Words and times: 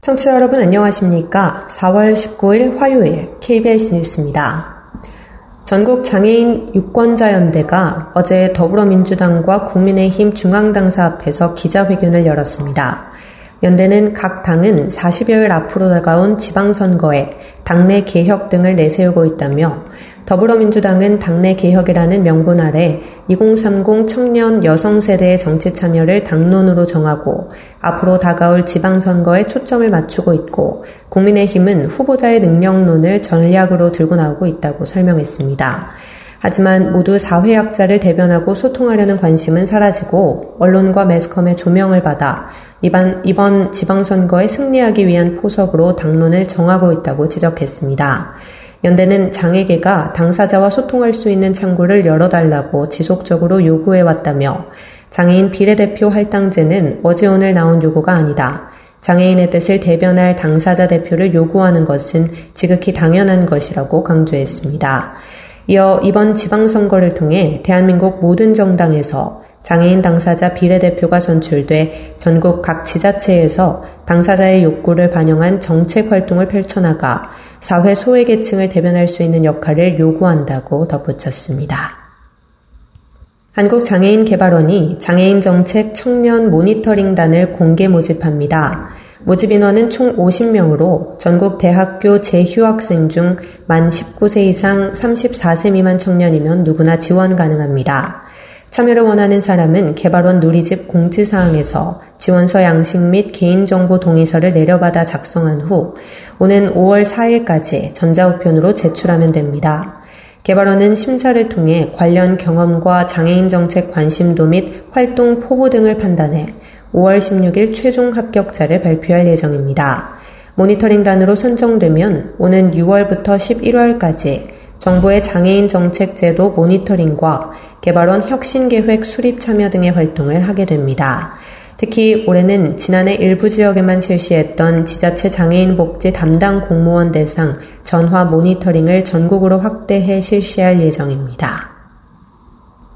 청취자 0.00 0.34
여러분 0.34 0.60
안녕하십니까? 0.60 1.64
4월 1.68 2.14
19일 2.14 2.76
화요일 2.76 3.38
KBS 3.38 3.94
뉴스입니다. 3.94 4.82
전국 5.62 6.02
장애인 6.02 6.74
유권자연대가 6.74 8.10
어제 8.14 8.52
더불어민주당과 8.52 9.64
국민의힘 9.64 10.34
중앙당사 10.34 11.04
앞에서 11.04 11.54
기자회견을 11.54 12.26
열었습니다. 12.26 13.11
연대는 13.62 14.12
각 14.12 14.42
당은 14.42 14.88
40여일 14.88 15.52
앞으로 15.52 15.88
다가온 15.88 16.36
지방선거에 16.36 17.30
당내 17.62 18.02
개혁 18.02 18.48
등을 18.48 18.74
내세우고 18.74 19.24
있다며 19.24 19.84
더불어민주당은 20.26 21.20
당내 21.20 21.54
개혁이라는 21.54 22.24
명분 22.24 22.60
아래 22.60 23.00
2030 23.28 24.08
청년 24.08 24.64
여성 24.64 25.00
세대의 25.00 25.38
정치 25.38 25.72
참여를 25.72 26.24
당론으로 26.24 26.86
정하고 26.86 27.50
앞으로 27.80 28.18
다가올 28.18 28.64
지방선거에 28.64 29.44
초점을 29.44 29.88
맞추고 29.88 30.34
있고 30.34 30.84
국민의힘은 31.08 31.86
후보자의 31.86 32.40
능력론을 32.40 33.22
전략으로 33.22 33.92
들고 33.92 34.16
나오고 34.16 34.46
있다고 34.46 34.84
설명했습니다. 34.84 35.90
하지만 36.44 36.92
모두 36.92 37.20
사회학자를 37.20 38.00
대변하고 38.00 38.56
소통하려는 38.56 39.16
관심은 39.16 39.64
사라지고 39.64 40.56
언론과 40.58 41.04
매스컴의 41.04 41.56
조명을 41.56 42.02
받아 42.02 42.48
이번, 42.80 43.22
이번 43.24 43.70
지방선거에 43.70 44.48
승리하기 44.48 45.06
위한 45.06 45.36
포석으로 45.36 45.94
당론을 45.94 46.48
정하고 46.48 46.90
있다고 46.94 47.28
지적했습니다. 47.28 48.32
연대는 48.82 49.30
장애계가 49.30 50.14
당사자와 50.14 50.70
소통할 50.70 51.12
수 51.12 51.30
있는 51.30 51.52
창구를 51.52 52.04
열어달라고 52.06 52.88
지속적으로 52.88 53.64
요구해왔다며 53.64 54.66
장애인 55.10 55.52
비례대표 55.52 56.08
할당제는 56.08 57.02
어제 57.04 57.28
오늘 57.28 57.54
나온 57.54 57.80
요구가 57.84 58.14
아니다. 58.14 58.70
장애인의 59.00 59.50
뜻을 59.50 59.78
대변할 59.78 60.34
당사자 60.34 60.88
대표를 60.88 61.34
요구하는 61.34 61.84
것은 61.84 62.30
지극히 62.54 62.92
당연한 62.92 63.46
것이라고 63.46 64.02
강조했습니다. 64.02 65.14
이어 65.68 66.00
이번 66.02 66.34
지방선거를 66.34 67.14
통해 67.14 67.60
대한민국 67.62 68.20
모든 68.20 68.52
정당에서 68.52 69.42
장애인 69.62 70.02
당사자 70.02 70.54
비례대표가 70.54 71.20
선출돼 71.20 72.16
전국 72.18 72.62
각 72.62 72.84
지자체에서 72.84 73.84
당사자의 74.06 74.64
욕구를 74.64 75.10
반영한 75.10 75.60
정책 75.60 76.10
활동을 76.10 76.48
펼쳐나가 76.48 77.30
사회 77.60 77.94
소외계층을 77.94 78.68
대변할 78.68 79.06
수 79.06 79.22
있는 79.22 79.44
역할을 79.44 80.00
요구한다고 80.00 80.88
덧붙였습니다. 80.88 81.76
한국장애인개발원이 83.52 84.98
장애인 84.98 85.40
정책 85.40 85.94
청년 85.94 86.50
모니터링단을 86.50 87.52
공개 87.52 87.86
모집합니다. 87.86 88.88
모집 89.24 89.52
인원은 89.52 89.90
총 89.90 90.16
50명으로 90.16 91.18
전국 91.18 91.58
대학교 91.58 92.20
재휴학생 92.20 93.08
중 93.08 93.36
만 93.66 93.88
19세 93.88 94.38
이상 94.38 94.90
34세 94.90 95.72
미만 95.72 95.96
청년이면 95.96 96.64
누구나 96.64 96.98
지원 96.98 97.36
가능합니다. 97.36 98.22
참여를 98.68 99.02
원하는 99.02 99.40
사람은 99.40 99.94
개발원 99.94 100.40
누리집 100.40 100.88
공지사항에서 100.88 102.00
지원서 102.18 102.62
양식 102.62 102.98
및 103.00 103.30
개인정보 103.32 104.00
동의서를 104.00 104.52
내려받아 104.52 105.04
작성한 105.04 105.60
후 105.60 105.94
오는 106.38 106.74
5월 106.74 107.04
4일까지 107.04 107.94
전자우편으로 107.94 108.74
제출하면 108.74 109.32
됩니다. 109.32 110.00
개발원은 110.42 110.94
심사를 110.94 111.48
통해 111.48 111.92
관련 111.94 112.36
경험과 112.36 113.06
장애인 113.06 113.48
정책 113.48 113.92
관심도 113.92 114.46
및 114.46 114.84
활동 114.90 115.38
포부 115.38 115.70
등을 115.70 115.98
판단해 115.98 116.54
5월 116.92 117.18
16일 117.18 117.74
최종 117.74 118.10
합격자를 118.10 118.80
발표할 118.80 119.26
예정입니다. 119.26 120.18
모니터링단으로 120.54 121.34
선정되면 121.34 122.34
오는 122.38 122.70
6월부터 122.72 123.36
11월까지 123.36 124.48
정부의 124.78 125.22
장애인 125.22 125.68
정책 125.68 126.16
제도 126.16 126.50
모니터링과 126.50 127.52
개발원 127.80 128.22
혁신 128.22 128.68
계획 128.68 129.04
수립 129.04 129.40
참여 129.40 129.70
등의 129.70 129.92
활동을 129.92 130.40
하게 130.40 130.66
됩니다. 130.66 131.34
특히 131.76 132.24
올해는 132.26 132.76
지난해 132.76 133.14
일부 133.14 133.48
지역에만 133.48 134.00
실시했던 134.00 134.84
지자체 134.84 135.30
장애인 135.30 135.76
복지 135.76 136.12
담당 136.12 136.68
공무원 136.68 137.10
대상 137.10 137.56
전화 137.82 138.24
모니터링을 138.24 139.04
전국으로 139.04 139.58
확대해 139.58 140.20
실시할 140.20 140.80
예정입니다. 140.80 141.71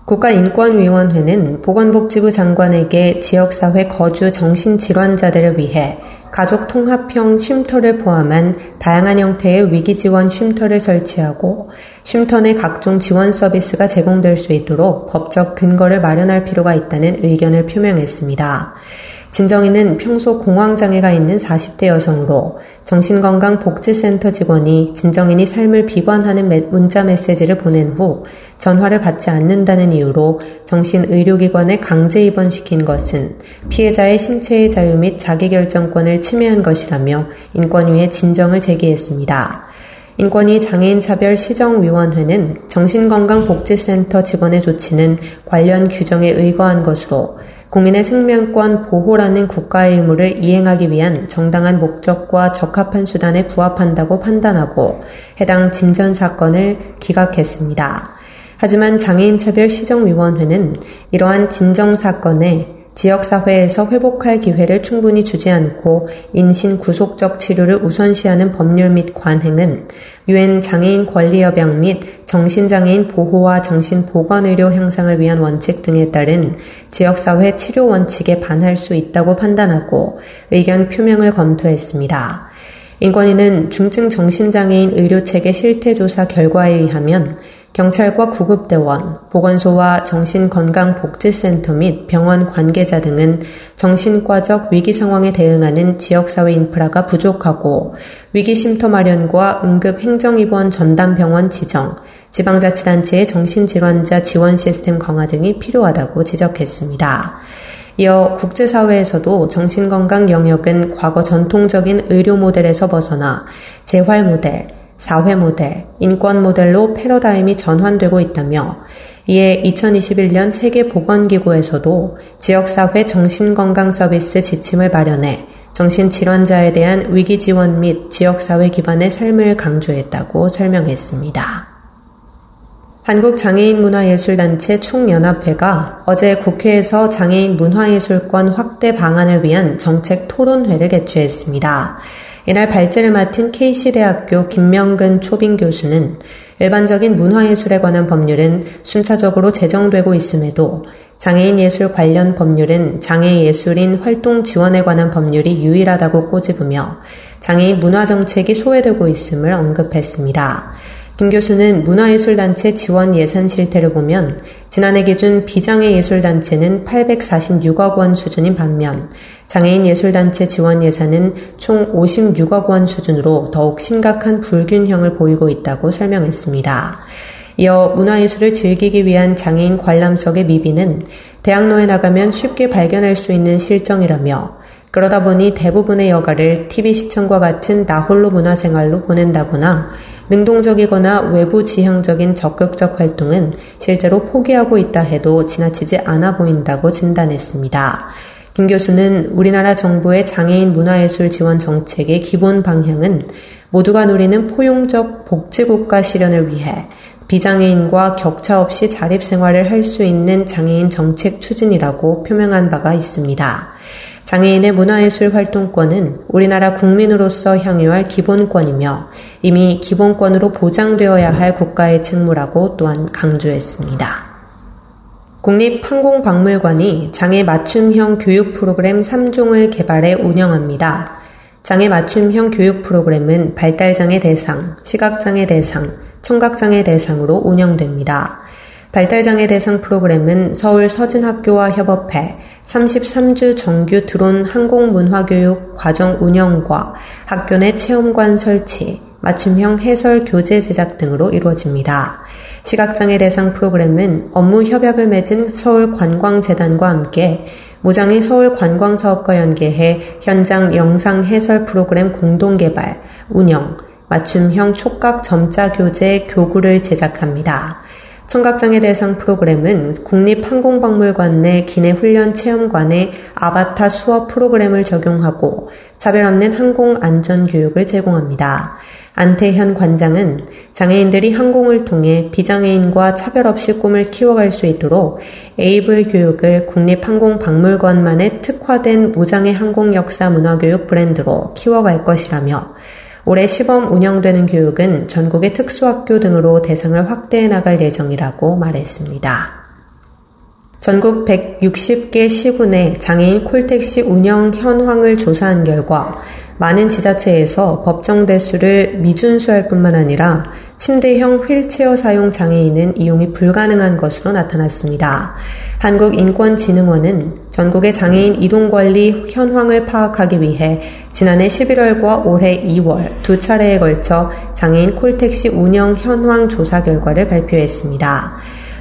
국가인권위원회는 0.07 1.63
보건복지부 1.63 2.31
장관에게 2.31 3.19
지역사회 3.19 3.89
거주 3.89 4.31
정신질환자들을 4.31 5.59
위해 5.59 5.99
가족 6.31 6.69
통합형 6.69 7.39
쉼터를 7.39 7.99
포함한 7.99 8.57
다양한 8.79 9.19
형태의 9.19 9.73
위기지원 9.73 10.29
쉼터를 10.29 10.79
설치하고 10.79 11.71
쉼터 12.05 12.41
내 12.41 12.55
각종 12.55 13.01
지원 13.01 13.33
서비스가 13.33 13.89
제공될 13.89 14.37
수 14.37 14.53
있도록 14.53 15.09
법적 15.09 15.57
근거를 15.57 16.01
마련할 16.01 16.45
필요가 16.45 16.75
있다는 16.75 17.25
의견을 17.25 17.67
표명했습니다. 17.67 18.75
진정이는 19.37 19.99
평소 19.99 20.39
공황장애가 20.39 21.13
있는 21.13 21.37
40대 21.37 21.89
여성으로 21.89 22.57
정신건강복지센터 22.85 24.31
직원이 24.31 24.95
진정인이 24.95 25.45
삶을 25.45 25.85
비관하는 25.85 26.71
문자 26.71 27.05
메시지를 27.05 27.59
보낸 27.59 27.93
후 27.99 28.25
전화를 28.57 29.03
받지 29.03 29.29
않는다는 29.29 29.93
이유로 29.93 30.41
정신의료기관에 30.65 31.81
강제 31.81 32.25
입원시킨 32.25 32.87
것은 32.87 33.37
피해자의 33.69 34.19
신체의 34.19 34.71
자유 34.71 34.97
및 34.97 35.19
자기결정권을 35.19 36.23
침해한 36.23 36.63
것이라며 36.63 37.27
인권위에 37.53 38.09
진정을 38.09 38.63
제기했습니다. 38.63 39.67
인권위 40.17 40.63
장애인차별 40.63 41.37
시정위원회는 41.37 42.69
정신건강복지센터 42.69 44.23
직원의 44.23 44.63
조치는 44.63 45.19
관련 45.45 45.89
규정에 45.89 46.31
의거한 46.31 46.83
것으로 46.83 47.37
국민의 47.71 48.05
생명권 48.05 48.87
보호라는 48.87 49.49
국가의 49.49 49.97
의무를 49.97 50.43
이행하기 50.43 50.91
위한 50.91 51.29
정당한 51.29 51.81
목적과 51.81 52.53
적합한 52.53 53.07
수단에 53.07 53.49
부합한다고 53.49 54.21
판단하고 54.21 55.01
해당 55.41 55.73
진전 55.73 56.15
사건을 56.15 56.95
기각했습니다. 57.01 58.15
하지만 58.59 58.99
장애인차별 58.99 59.69
시정위원회는 59.69 60.77
이러한 61.11 61.51
진정 61.51 61.95
사건에 61.95 62.76
지역사회에서 62.97 63.89
회복할 63.91 64.41
기회를 64.41 64.83
충분히 64.83 65.23
주지 65.23 65.51
않고 65.51 66.09
인신 66.33 66.79
구속적 66.79 67.39
치료를 67.39 67.77
우선시하는 67.77 68.53
법률 68.53 68.91
및 68.91 69.15
관행은 69.15 69.89
유엔 70.29 70.63
장애인 70.63 71.07
권리협약 71.07 71.77
및 71.77 72.01
정신장애인 72.27 73.09
보호와 73.09 73.61
정신보건의료 73.61 74.73
향상을 74.73 75.21
위한 75.21 75.39
원칙 75.39 75.83
등에 75.83 76.11
따른 76.11 76.57
지역사회 76.91 77.57
치료 77.57 77.87
원칙에 77.87 78.41
반할 78.41 78.79
수 78.79 78.95
있다고 78.95 79.37
판단하고 79.37 80.19
의견 80.51 80.89
표명을 80.89 81.33
검토했습니다. 81.33 82.49
인권위는 83.01 83.69
중증 83.69 84.09
정신장애인 84.09 84.93
의료체계 84.97 85.53
실태조사 85.53 86.29
결과에 86.29 86.73
의하면 86.73 87.37
경찰과 87.77 88.31
구급대원, 88.31 89.29
보건소와 89.29 90.05
정신건강복지센터 90.05 91.75
및 91.75 92.07
병원 92.07 92.47
관계자 92.47 93.03
등은 93.03 93.43
정신과적 93.77 94.73
위기 94.73 94.95
상황에 94.95 95.31
대응하는 95.31 95.99
지역사회 95.99 96.53
인프라가 96.53 97.05
부족하고 97.05 97.93
위기 98.33 98.55
쉼터 98.55 98.89
마련과 98.89 99.61
응급 99.63 100.01
행정입원 100.01 100.71
전담병원 100.71 101.51
지정, 101.51 101.97
지방자치단체의 102.31 103.27
정신질환자 103.27 104.23
지원 104.23 104.57
시스템 104.57 104.99
강화 104.99 105.27
등이 105.27 105.59
필요하다고 105.59 106.25
지적했습니다. 106.25 107.41
이어 107.99 108.37
국제사회에서도 108.39 109.49
정신건강 109.49 110.31
영역은 110.31 110.95
과거 110.95 111.23
전통적인 111.23 112.07
의료 112.09 112.39
모델에서 112.39 112.89
벗어나 112.89 113.45
재활 113.85 114.25
모델, 114.25 114.69
사회 114.99 115.35
모델, 115.35 115.87
인권 116.01 116.43
모델로 116.43 116.95
패러다임이 116.95 117.57
전환되고 117.57 118.21
있다며 118.21 118.79
이에 119.27 119.63
2021년 119.65 120.53
세계보건기구에서도 120.53 122.17
지역사회 122.39 123.07
정신건강 123.07 123.91
서비스 123.91 124.41
지침을 124.41 124.91
마련해 124.91 125.47
정신질환자에 125.73 126.73
대한 126.73 127.15
위기 127.15 127.39
지원 127.39 127.81
및 127.81 128.11
지역사회 128.11 128.71
기반의 128.71 129.11
삶을 129.11 129.57
강조했다고 129.57 130.49
설명했습니다. 130.49 131.77
한국장애인문화예술단체 133.03 134.81
총연합회가 134.81 136.05
어제 136.07 136.37
국회에서 136.37 137.09
장애인 137.09 137.57
문화예술권 137.57 138.49
확대 138.49 138.97
방안을 138.97 139.45
위한 139.45 139.79
정책 139.79 140.27
토론회를 140.27 140.89
개최했습니다. 140.89 141.99
이날 142.49 142.69
발제를 142.69 143.11
맡은 143.11 143.51
KC대학교 143.51 144.49
김명근 144.49 145.21
초빙 145.21 145.57
교수는 145.57 146.15
일반적인 146.61 147.17
문화예술에 147.17 147.81
관한 147.81 148.07
법률은 148.07 148.63
순차적으로 148.85 149.51
제정되고 149.51 150.15
있음에도 150.15 150.85
장애인 151.19 151.59
예술 151.59 151.93
관련 151.93 152.37
법률은 152.37 153.01
장애 153.01 153.45
예술인 153.45 153.97
활동 153.97 154.45
지원에 154.45 154.85
관한 154.85 155.11
법률이 155.11 155.65
유일하다고 155.65 156.29
꼬집으며 156.29 156.99
장애인 157.41 157.81
문화 157.81 158.07
정책이 158.07 158.55
소외되고 158.55 159.09
있음을 159.09 159.53
언급했습니다. 159.53 160.73
김 161.17 161.31
교수는 161.31 161.85
문화예술단체 161.85 162.75
지원 162.75 163.15
예산 163.15 163.49
실태를 163.49 163.95
보면 163.95 164.39
지난해 164.69 165.03
기준 165.03 165.47
비장애 165.47 165.93
예술단체는 165.93 166.85
846억 166.85 167.97
원 167.97 168.15
수준인 168.15 168.55
반면 168.55 169.09
장애인 169.47 169.87
예술단체 169.87 170.47
지원 170.49 170.83
예산은 170.83 171.35
총 171.57 171.93
56억 171.93 172.69
원 172.69 172.87
수준으로 172.87 173.51
더욱 173.53 173.81
심각한 173.81 174.41
불균형을 174.41 175.17
보이고 175.17 175.49
있다고 175.49 175.91
설명했습니다. 175.91 177.01
이어 177.59 177.95
문화예술을 177.97 178.53
즐기기 178.53 179.07
위한 179.07 179.35
장애인 179.35 179.79
관람석의 179.79 180.45
미비는 180.45 181.07
대학로에 181.43 181.87
나가면 181.87 182.31
쉽게 182.31 182.69
발견할 182.69 183.17
수 183.17 183.33
있는 183.33 183.59
실정이라며 183.59 184.59
그러다 184.91 185.23
보니 185.23 185.53
대부분의 185.53 186.11
여가를 186.11 186.69
TV 186.69 186.93
시청과 186.93 187.39
같은 187.39 187.87
나홀로 187.87 188.31
문화생활로 188.31 189.03
보낸다거나 189.03 189.91
능동적이거나 190.29 191.21
외부 191.33 191.65
지향적인 191.65 192.35
적극적 192.35 192.99
활동은 192.99 193.55
실제로 193.79 194.25
포기하고 194.25 194.77
있다 194.77 195.01
해도 195.01 195.47
지나치지 195.47 195.99
않아 195.99 196.37
보인다고 196.37 196.91
진단했습니다. 196.91 198.09
김 198.57 198.69
교수는 198.69 199.33
우리나라 199.35 199.77
정부의 199.77 200.25
장애인 200.25 200.73
문화예술 200.73 201.29
지원 201.29 201.59
정책의 201.59 202.23
기본 202.23 202.63
방향은 202.63 203.29
모두가 203.69 204.07
누리는 204.07 204.47
포용적 204.47 205.27
복지국가 205.27 206.01
실현을 206.01 206.49
위해 206.49 206.89
비장애인과 207.29 208.17
격차 208.17 208.59
없이 208.59 208.89
자립생활을 208.89 209.71
할 209.71 209.85
수 209.85 210.03
있는 210.05 210.47
장애인 210.47 210.89
정책 210.89 211.43
추진이라고 211.43 212.23
표명한 212.23 212.71
바가 212.71 212.95
있습니다. 212.95 213.69
장애인의 214.25 214.73
문화예술 214.73 215.35
활동권은 215.35 216.21
우리나라 216.29 216.73
국민으로서 216.73 217.59
향유할 217.59 218.09
기본권이며 218.09 219.11
이미 219.43 219.81
기본권으로 219.83 220.53
보장되어야 220.53 221.31
할 221.31 221.55
국가의 221.55 222.03
책무라고 222.03 222.79
또한 222.79 223.13
강조했습니다. 223.13 224.26
국립항공박물관이 225.47 227.13
장애 227.13 227.45
맞춤형 227.45 228.19
교육 228.19 228.53
프로그램 228.53 229.01
3종을 229.01 229.71
개발해 229.71 230.15
운영합니다. 230.15 231.19
장애 231.63 231.89
맞춤형 231.89 232.51
교육 232.51 232.83
프로그램은 232.83 233.55
발달장애 233.55 234.19
대상, 234.19 234.75
시각장애 234.83 235.47
대상, 235.47 235.99
청각장애 236.21 236.83
대상으로 236.83 237.37
운영됩니다. 237.45 238.41
발달장애 238.91 239.47
대상 239.47 239.81
프로그램은 239.83 240.55
서울 240.55 240.89
서진학교와 240.89 241.71
협업해 241.71 242.39
33주 242.67 243.57
정규 243.57 244.05
드론 244.05 244.45
항공문화교육 244.45 245.77
과정 245.77 246.19
운영과 246.21 246.95
학교 247.25 247.57
내 247.57 247.77
체험관 247.77 248.37
설치, 248.37 249.01
맞춤형 249.21 249.81
해설 249.81 250.25
교재 250.25 250.61
제작 250.61 250.99
등으로 250.99 251.31
이루어집니다. 251.31 252.21
시각장애 252.65 253.19
대상 253.19 253.53
프로그램은 253.53 254.31
업무 254.33 254.63
협약을 254.63 255.09
맺은 255.09 255.53
서울관광재단과 255.53 256.89
함께 256.89 257.47
무장의 257.81 258.23
서울관광사업과 258.23 259.39
연계해 259.39 260.19
현장 260.21 260.75
영상 260.75 261.25
해설 261.25 261.65
프로그램 261.65 262.13
공동 262.13 262.57
개발, 262.57 263.03
운영, 263.29 263.77
맞춤형 264.09 264.75
촉각 264.75 265.23
점자 265.23 265.73
교재 265.73 266.27
교구를 266.29 266.83
제작합니다. 266.83 267.83
청각장애 268.27 268.81
대상 268.81 269.19
프로그램은 269.19 270.03
국립항공박물관 270.03 271.43
내 271.43 271.65
기내 271.65 271.93
훈련 271.93 272.35
체험관에 272.35 273.13
아바타 273.35 273.89
수업 273.89 274.27
프로그램을 274.29 274.83
적용하고 274.83 275.71
차별 275.97 276.25
없는 276.25 276.53
항공 276.53 276.97
안전 277.01 277.47
교육을 277.47 277.87
제공합니다. 277.87 278.79
안태현 279.15 279.75
관장은 279.75 280.47
장애인들이 280.73 281.33
항공을 281.33 281.85
통해 281.85 282.29
비장애인과 282.33 283.15
차별 283.15 283.47
없이 283.47 283.75
꿈을 283.75 284.11
키워갈 284.11 284.51
수 284.51 284.67
있도록 284.67 285.21
에이블 285.59 286.05
교육을 286.09 286.67
국립항공박물관만의 286.67 288.43
특화된 288.43 289.13
무장애 289.13 289.53
항공 289.53 289.95
역사 289.95 290.29
문화교육 290.29 290.87
브랜드로 290.87 291.55
키워갈 291.55 292.05
것이라며 292.05 292.75
올해 293.29 293.49
시범 293.49 293.93
운영되는 293.93 294.47
교육은 294.47 295.09
전국의 295.09 295.53
특수학교 295.53 296.21
등으로 296.21 296.63
대상을 296.63 297.11
확대해 297.11 297.49
나갈 297.49 297.81
예정이라고 297.81 298.55
말했습니다. 298.55 299.67
전국 300.79 301.27
160개 301.27 302.31
시군의 302.31 303.01
장애인 303.01 303.43
콜택시 303.43 304.03
운영 304.03 304.55
현황을 304.55 305.17
조사한 305.17 305.65
결과 305.65 306.23
많은 306.59 306.89
지자체에서 306.89 307.83
법정 307.83 308.25
대수를 308.25 308.99
미준수할 308.99 309.69
뿐만 309.69 309.95
아니라 309.95 310.45
침대형 310.79 311.41
휠체어 311.41 311.97
사용 311.97 312.31
장애인은 312.31 312.97
이용이 312.97 313.33
불가능한 313.33 313.99
것으로 313.99 314.33
나타났습니다. 314.33 315.35
한국인권진흥원은 315.79 317.37
전국의 317.51 317.93
장애인 317.93 318.43
이동관리 318.43 319.27
현황을 319.29 319.85
파악하기 319.85 320.41
위해 320.41 320.81
지난해 321.13 321.49
11월과 321.49 322.25
올해 322.25 322.59
2월 322.61 323.23
두 323.23 323.39
차례에 323.39 323.79
걸쳐 323.79 324.31
장애인 324.55 324.95
콜택시 324.97 325.49
운영 325.49 325.95
현황 325.95 326.49
조사 326.49 326.83
결과를 326.83 327.29
발표했습니다. 327.29 328.37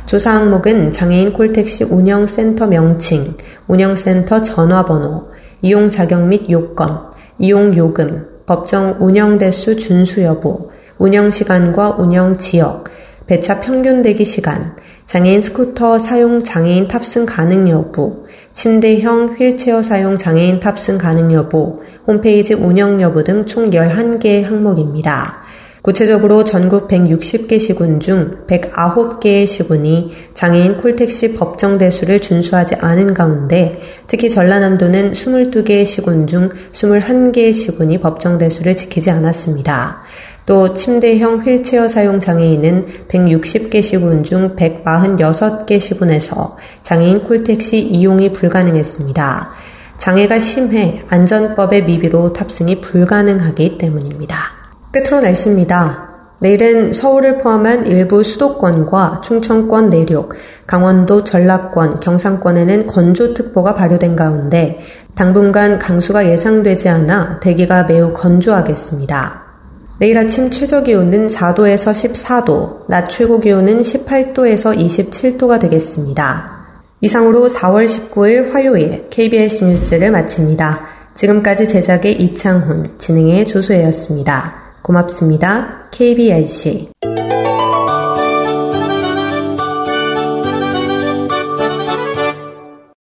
조사 0.06 0.32
항목은 0.32 0.92
장애인 0.92 1.34
콜택시 1.34 1.86
운영센터 1.86 2.68
명칭, 2.68 3.36
운영센터 3.68 4.42
전화번호, 4.44 5.30
이용 5.64 5.90
자격 5.90 6.28
및 6.28 6.48
요건, 6.50 7.15
이용 7.38 7.76
요금, 7.76 8.28
법정 8.46 8.98
운영 9.00 9.38
대수 9.38 9.76
준수 9.76 10.22
여부, 10.24 10.70
운영 10.98 11.32
시간과 11.32 11.98
운영 12.00 12.38
지역, 12.38 12.86
배차 13.28 13.60
평균 13.60 14.02
대기 14.02 14.24
시간, 14.24 14.76
장애인 15.06 15.42
스쿠터 15.42 16.00
사용 16.00 16.40
장애인 16.40 16.88
탑승 16.88 17.26
가능 17.26 17.68
여부, 17.70 18.26
침대형 18.54 19.36
휠체어 19.38 19.82
사용 19.82 20.18
장애인 20.18 20.60
탑승 20.60 20.98
가능 20.98 21.32
여부, 21.34 21.82
홈페이지 22.08 22.54
운영 22.54 23.02
여부 23.02 23.24
등 23.24 23.46
총 23.46 23.70
11개의 23.72 24.44
항목입니다. 24.44 25.45
구체적으로 25.86 26.44
전국 26.44 26.88
160개 26.88 27.60
시군 27.60 28.00
중 28.00 28.44
109개의 28.48 29.46
시군이 29.46 30.14
장애인 30.34 30.78
콜택시 30.78 31.36
법정 31.36 31.78
대수를 31.78 32.20
준수하지 32.20 32.74
않은 32.80 33.14
가운데 33.14 33.80
특히 34.08 34.32
전라남도는 34.32 35.12
22개의 35.12 35.86
시군 35.86 36.26
중 36.26 36.50
21개의 36.74 37.54
시군이 37.54 38.00
법정 38.00 38.40
대수를 38.40 38.76
지키지 38.76 39.12
않았습니다. 39.12 40.02
또 40.48 40.74
침대형 40.74 41.46
휠체어 41.46 41.88
사용 41.88 42.20
장애인은 42.20 42.88
160개 43.08 43.84
시군 43.84 44.24
중 44.24 44.56
146개 44.56 45.80
시군에서 45.80 46.58
장애인 46.82 47.22
콜택시 47.22 47.78
이용이 47.78 48.34
불가능했습니다. 48.34 49.52
장애가 50.00 50.40
심해 50.40 51.04
안전법의 51.10 51.84
미비로 51.84 52.34
탑승이 52.34 52.82
불가능하기 52.82 53.78
때문입니다. 53.78 54.55
끝으로 54.96 55.20
날씨입니다. 55.20 56.06
내일은 56.40 56.94
서울을 56.94 57.40
포함한 57.40 57.86
일부 57.86 58.24
수도권과 58.24 59.20
충청권 59.22 59.90
내륙, 59.90 60.34
강원도 60.68 61.26
전라권, 61.26 62.00
경상권에는 62.00 62.88
건조특보가 62.88 63.76
발효된 63.76 64.16
가운데 64.16 64.80
당분간 65.14 65.80
강수가 65.80 66.30
예상되지 66.30 66.88
않아 66.88 67.42
대기가 67.42 67.84
매우 67.84 68.14
건조하겠습니다. 68.14 69.44
내일 70.00 70.18
아침 70.18 70.50
최저 70.50 70.84
기온은 70.84 71.28
4도에서 71.28 71.92
14도, 71.92 72.88
낮 72.88 73.10
최고 73.10 73.42
기온은 73.42 73.80
18도에서 73.80 74.78
27도가 74.78 75.60
되겠습니다. 75.60 76.54
이상으로 77.02 77.48
4월 77.48 77.86
19일 77.86 78.54
화요일 78.54 79.10
KBS 79.10 79.66
뉴스를 79.66 80.12
마칩니다. 80.12 80.86
지금까지 81.16 81.68
제작의 81.68 82.22
이창훈, 82.22 82.96
진행의 82.98 83.46
조소혜였습니다. 83.46 84.65
고맙습니다. 84.86 85.90
KBRC 85.90 86.92